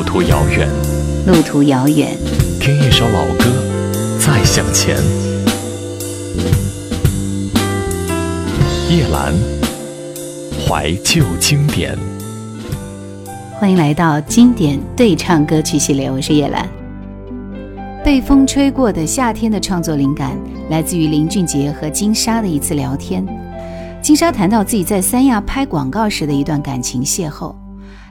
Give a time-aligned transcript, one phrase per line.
[0.00, 0.66] 路途遥远，
[1.26, 2.16] 路途遥远，
[2.58, 3.44] 听一首老歌，
[4.18, 4.96] 再向前。
[8.88, 9.34] 叶兰，
[10.66, 11.98] 怀旧经典。
[13.58, 16.66] 欢迎来到经典对唱歌曲系列，我是叶兰。
[18.02, 20.34] 被风吹过的夏天的创作灵感
[20.70, 23.22] 来自于林俊杰和金莎的一次聊天。
[24.00, 27.54] 金莎谈到自己在三亚拍广告时的一段感情邂逅，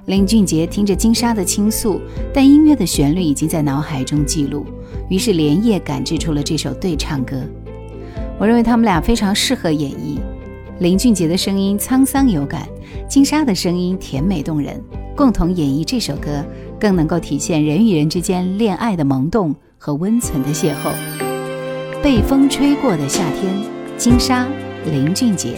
[0.06, 2.02] 林俊杰听着金莎的倾诉，
[2.34, 4.66] 但音乐的旋律已经在脑海中记录，
[5.10, 7.36] 于是连夜赶制出了这首对唱歌。
[8.40, 10.18] 我认为他们俩非常适合演绎。
[10.80, 12.68] 林俊杰的声音沧桑有感，
[13.08, 14.82] 金莎的声音甜美动人，
[15.16, 16.44] 共同演绎这首歌，
[16.80, 20.94] 更能够体现人与人之间恋爱的萌动和温存的邂逅。
[22.02, 23.54] 被风吹过的夏天，
[23.98, 24.48] 金莎、
[24.86, 25.58] 林俊杰。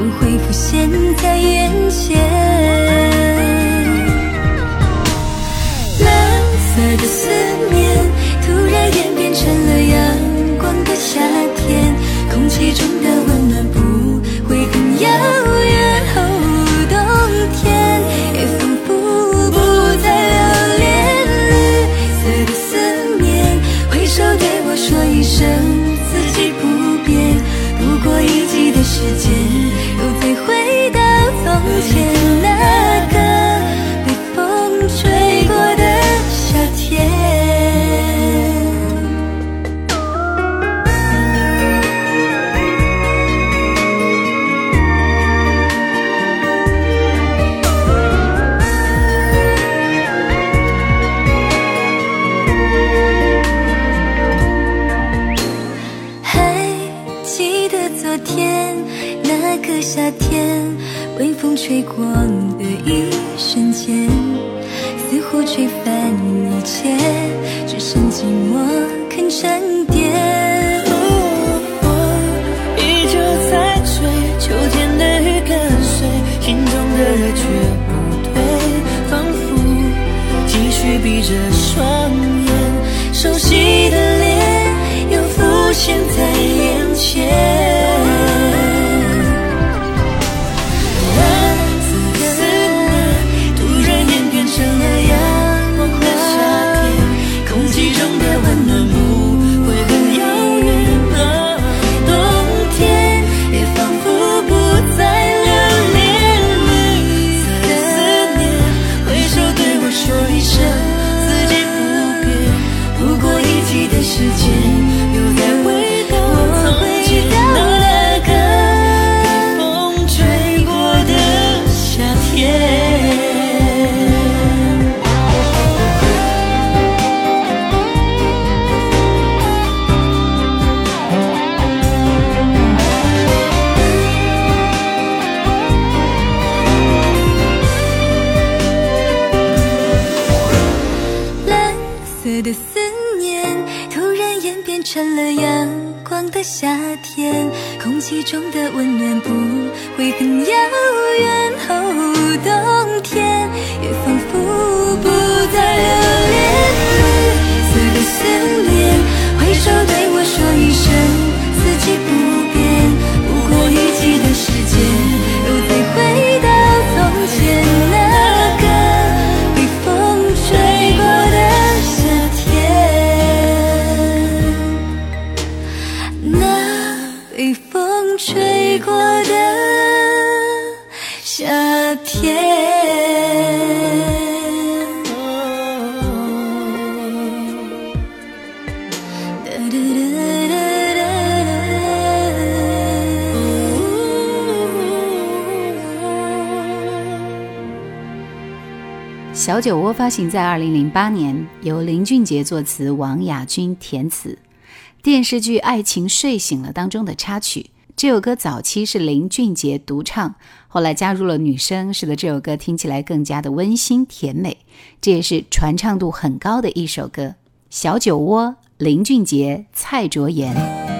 [0.00, 2.16] 总会浮现在眼前。
[6.00, 6.08] 蓝
[6.56, 7.28] 色的思
[7.70, 7.76] 念
[8.40, 9.98] 突然演变成了阳
[10.58, 11.20] 光的夏
[11.54, 11.94] 天，
[12.32, 13.39] 空气中的温
[65.40, 66.94] 似乎吹翻一切，
[67.66, 68.58] 只剩寂寞
[69.08, 70.12] 肯沉淀。
[72.76, 73.18] 依旧
[73.50, 73.94] 在追，
[74.38, 76.06] 秋天的雨跟随，
[76.40, 77.42] 心中的热却
[77.86, 77.90] 不
[78.22, 78.32] 退，
[79.08, 79.40] 仿佛
[80.46, 81.80] 继续闭着双
[82.44, 82.48] 眼，
[83.14, 84.28] 熟悉的脸
[85.10, 85.42] 又浮
[85.72, 86.18] 现在
[199.60, 204.38] 小酒窝发行在二零零八年，由林俊杰作词，王雅君填词。
[205.02, 210.34] 电视剧《爱情睡醒了》当中的插曲，这首歌早期是林俊杰独唱，
[210.66, 214.56] 后来加入了女声，使得这首歌听起来更加的温馨甜美。
[215.02, 217.24] 这也是传唱度很高的一首歌，
[217.68, 218.44] 《小酒窝》，
[218.78, 220.99] 林俊杰、蔡卓妍。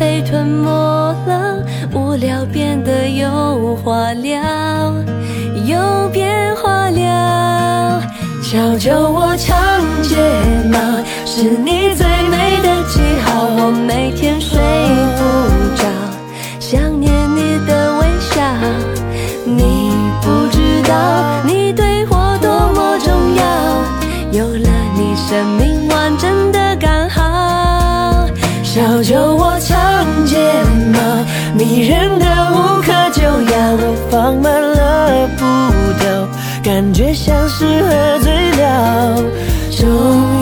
[0.00, 0.70] 被吞没
[1.26, 1.62] 了。
[1.92, 4.40] 无聊变得有话聊，
[5.66, 8.02] 有变化了。
[8.42, 9.58] 小酒窝长
[10.02, 10.16] 睫
[10.72, 10.78] 毛，
[11.26, 13.44] 是你最美的记号。
[13.44, 14.58] 我每天睡
[15.18, 15.20] 不
[15.76, 15.84] 着，
[16.58, 18.40] 想念你的微笑。
[19.44, 19.92] 你
[20.22, 20.94] 不知道，
[21.44, 23.42] 你对我多么重要。
[24.32, 27.09] 有了你，生命完整的刚好。
[28.80, 30.38] 小酒窝长睫
[30.90, 30.98] 毛。
[31.54, 35.44] 迷人的无可救药，我放慢了步
[35.98, 36.26] 调，
[36.64, 39.22] 感觉像是喝醉了。
[39.70, 39.84] 终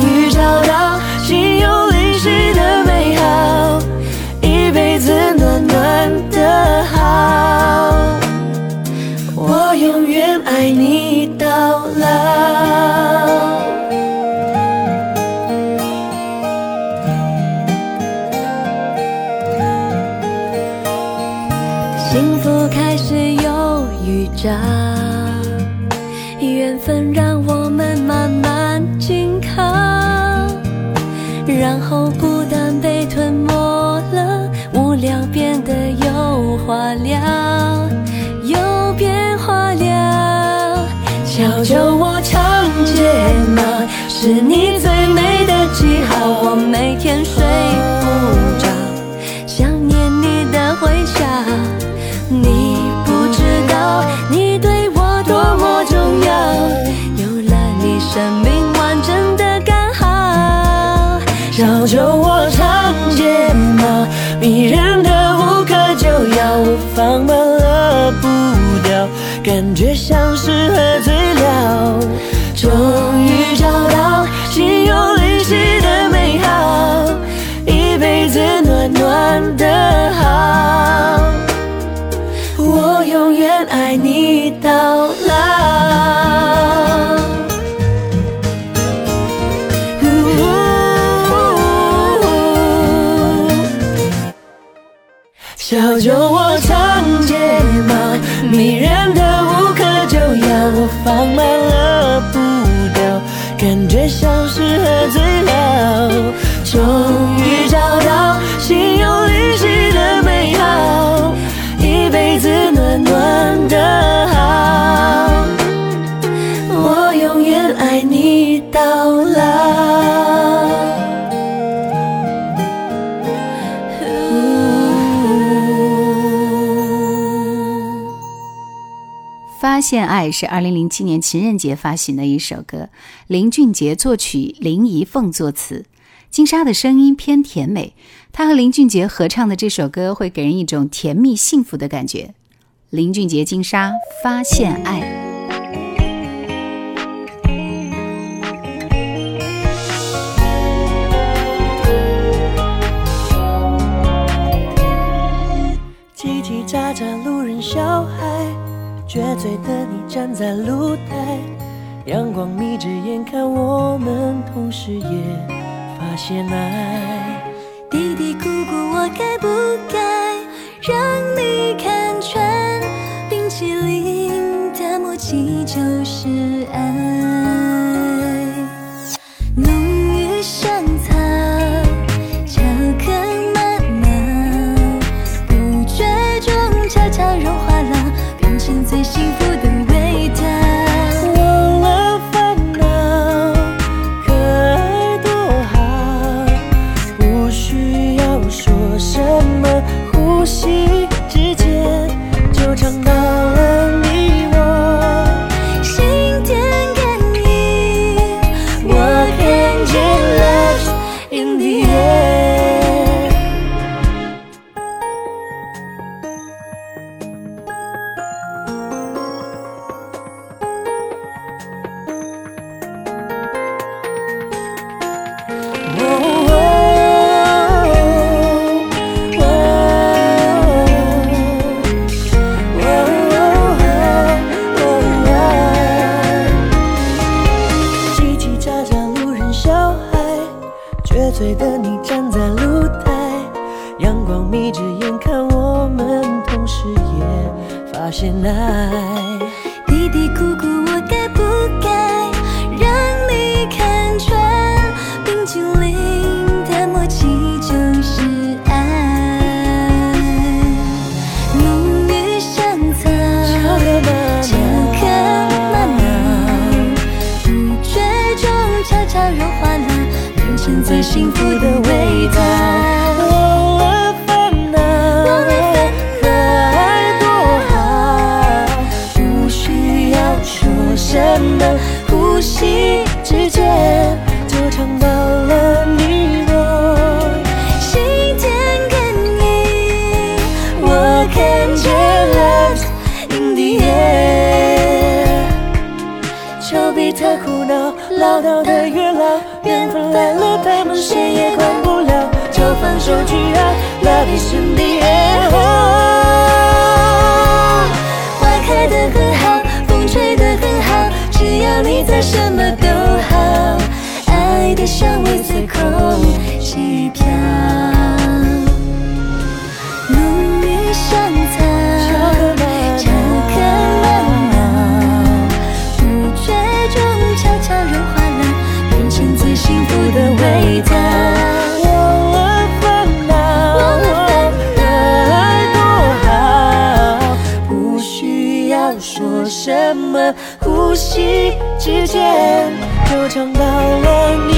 [0.03, 3.81] 于找到心有灵犀的美好，
[4.41, 7.93] 一辈子暖暖的好，
[9.35, 11.47] 我永远爱你到
[11.97, 13.18] 老。
[24.39, 24.78] 家
[64.59, 66.59] 迷人的无可救药。
[66.59, 68.27] 我放慢了步
[68.83, 69.09] 调，
[69.45, 72.01] 感觉像是喝醉了。
[72.57, 72.69] 终
[73.25, 77.05] 于找到心有灵犀的美好，
[77.67, 81.21] 一辈子暖暖的好。
[82.59, 85.07] 我永远爱你到
[101.09, 102.39] 放慢了步
[102.93, 103.03] 调，
[103.57, 106.11] 感觉像是喝醉了。
[106.67, 106.83] 终
[129.91, 132.91] 现爱是二零零七年情人节发行的一首歌，
[133.27, 135.87] 林俊杰作曲，林怡凤作词。
[136.31, 137.95] 金莎的声音偏甜美，
[138.31, 142.35] 她和林俊杰合唱的这首歌会给人一种甜蜜幸福的感觉。
[142.91, 145.01] 林俊杰、金莎发现爱。
[156.15, 158.38] 叽叽喳喳，路人小孩，
[159.09, 161.39] 绝醉的你站在露台，
[162.05, 165.59] 阳光眯着眼看我们，同时也。
[165.99, 167.43] 发现爱，
[167.91, 169.49] 嘀嘀咕咕，我该不
[169.91, 169.99] 该
[170.83, 170.95] 让
[171.35, 171.98] 你看
[271.03, 272.88] 幸福的味道。
[315.73, 315.79] 空
[316.61, 317.25] 气飘，
[320.09, 320.17] 浓
[320.63, 321.09] 郁深
[321.53, 321.57] 藏，
[322.99, 323.05] 巧
[323.49, 323.55] 克
[324.03, 324.07] 曼
[324.53, 324.57] 娜，
[325.97, 326.01] 不
[326.37, 326.47] 觉
[326.95, 326.97] 中
[327.37, 328.41] 悄悄融化了，
[328.91, 330.43] 变成最幸福的味
[330.83, 330.91] 道。
[331.85, 331.87] 忘
[332.33, 332.37] 了
[332.81, 332.83] 烦
[333.27, 333.31] 恼，
[333.77, 334.07] 忘了
[334.77, 334.97] 烦恼
[335.33, 335.37] 爱
[335.75, 335.77] 多
[336.25, 336.29] 好，
[337.69, 342.73] 不需要说什么，呼吸之间
[343.11, 344.58] 就尝到了你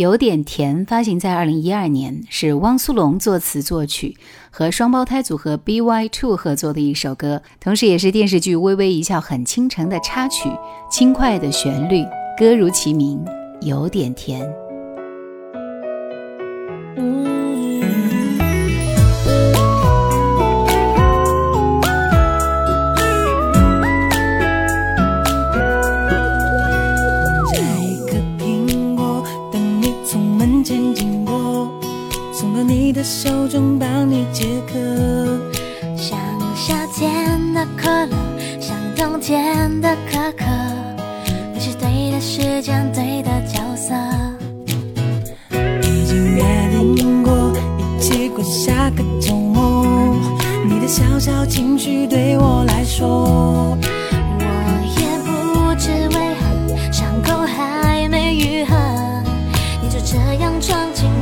[0.00, 4.16] 有点甜，发行在二零一二年，是汪苏泷作词作曲，
[4.50, 10.48] 和双胞胎组合 BY Two 合作的一首歌，同时也是电视剧《微微一笑很倾城》的插曲。
[10.90, 12.02] 轻快的旋律，
[12.38, 13.22] 歌如其名，
[13.60, 14.50] 有点甜。
[32.62, 34.74] 你的手中，帮你解渴。
[35.96, 36.18] 像
[36.54, 38.16] 夏天的可乐，
[38.60, 40.44] 像冬天的可可，
[41.52, 43.94] 你是对的时间，对的角色。
[45.82, 46.44] 已经约
[46.96, 50.16] 定过，一起过下个周末。
[50.68, 53.76] 你的小小情绪对我来说，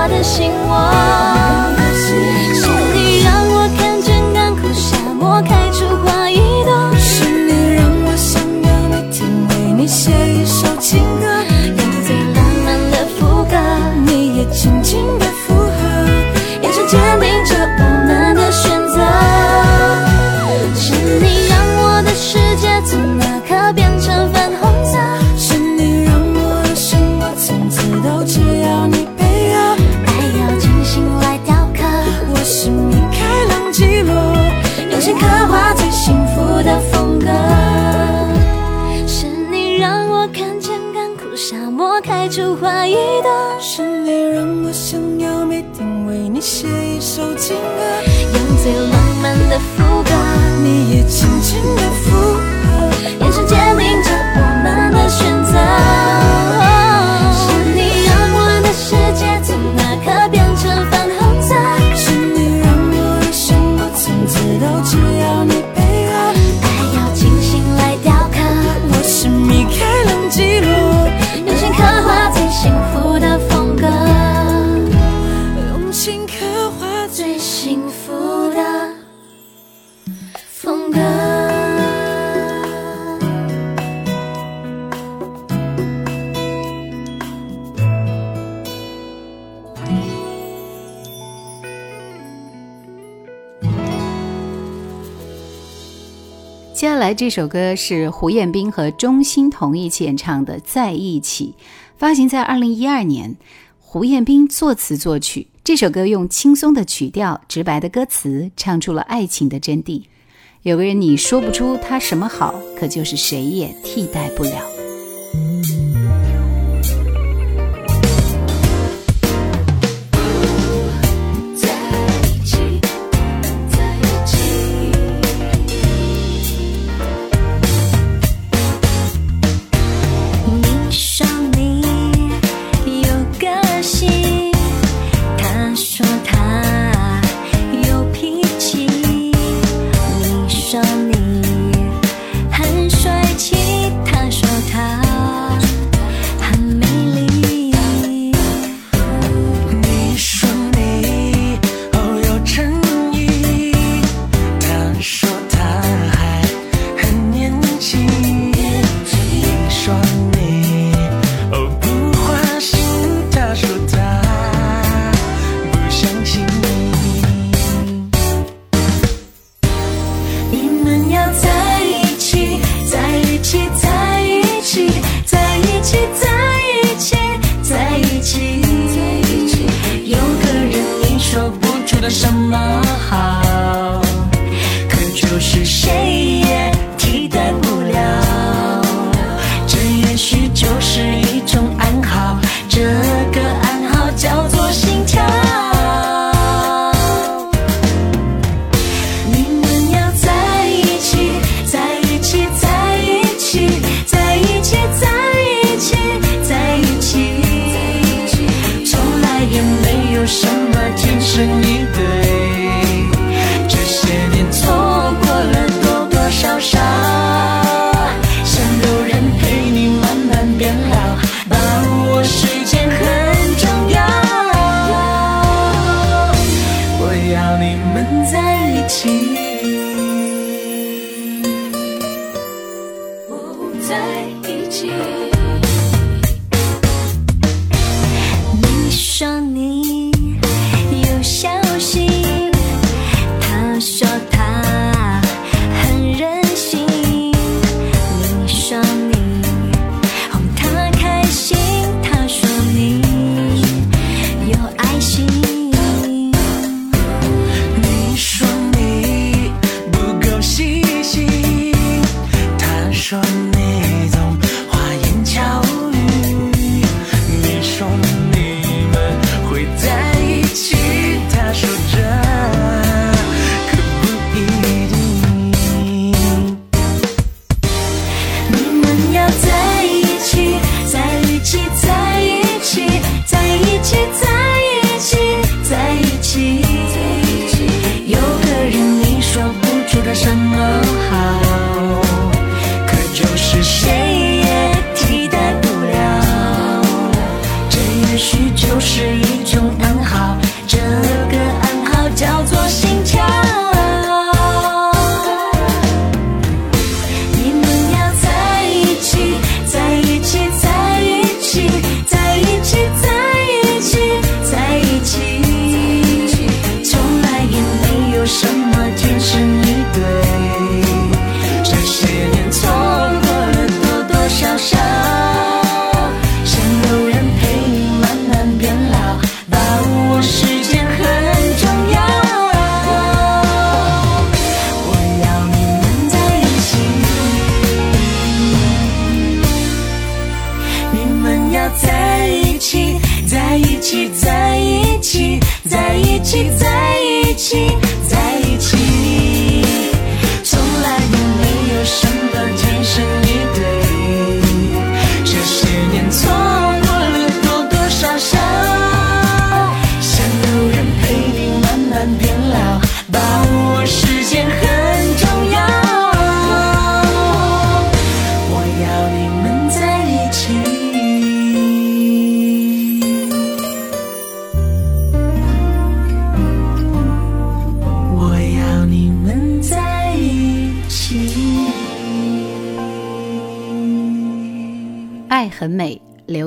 [0.00, 0.97] 我的心窝
[48.68, 48.97] still
[97.18, 101.52] 这首歌是胡彦斌和钟欣桐一起演唱的在一起
[101.96, 103.36] 发行在二零一二年。
[103.80, 110.04] 胡彦斌作词作曲这首歌用轻松的曲调直白的歌词唱出了爱情的真谛。
[110.62, 114.77] 有个人你说不出他什么好可就是谁也替代不了。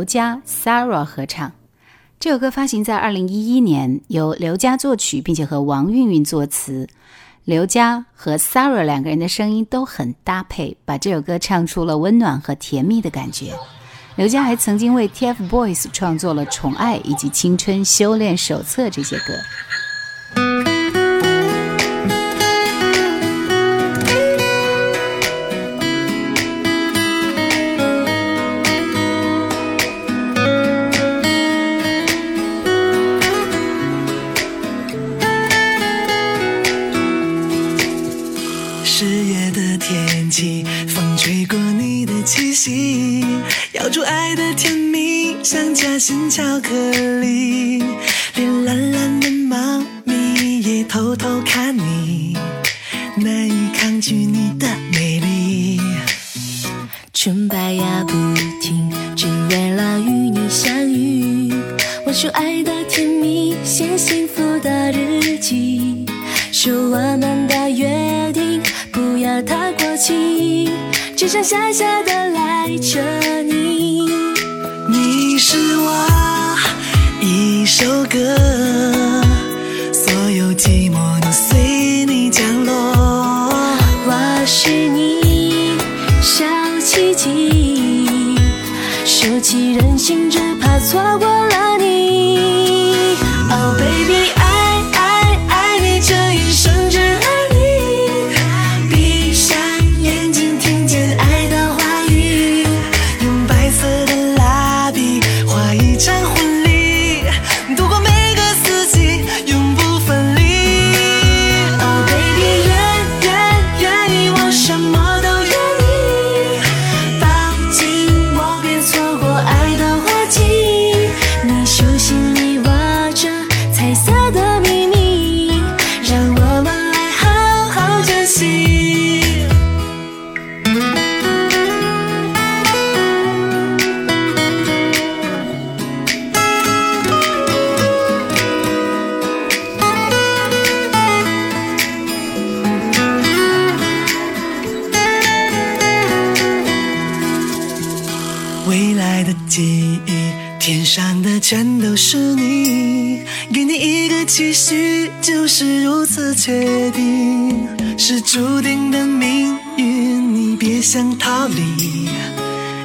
[0.01, 1.51] 刘佳、Sarah 合唱。
[2.19, 6.89] 这首歌发行在二零一一年，由刘佳作曲，并且和王韵韵作词。
[7.45, 13.53] 刘佳和 Sarah 两个人的声音都很搭配，把这首歌唱出了温暖和甜蜜的感觉。
[14.15, 19.35] 刘佳还曾经为 TFBOYS 创作了《宠爱》以及《青春修炼手册》这些歌。
[63.81, 66.05] 写幸福的日记，
[66.51, 70.69] 数我们的约定，不要太过期，
[71.17, 73.01] 只想傻傻的赖着
[73.41, 74.07] 你，
[74.87, 76.55] 你是我
[77.21, 78.19] 一首歌，
[79.91, 82.73] 所有寂寞都随你降落，
[84.05, 85.71] 我是你
[86.21, 86.45] 小
[86.79, 88.37] 奇迹，
[89.05, 91.70] 收起任性，只怕错过了。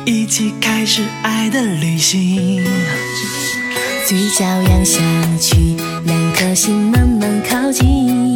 [0.07, 2.65] 一起开始爱的旅行。
[4.07, 5.01] 嘴角扬下
[5.41, 5.57] 去
[6.05, 8.36] 两颗心慢慢靠近。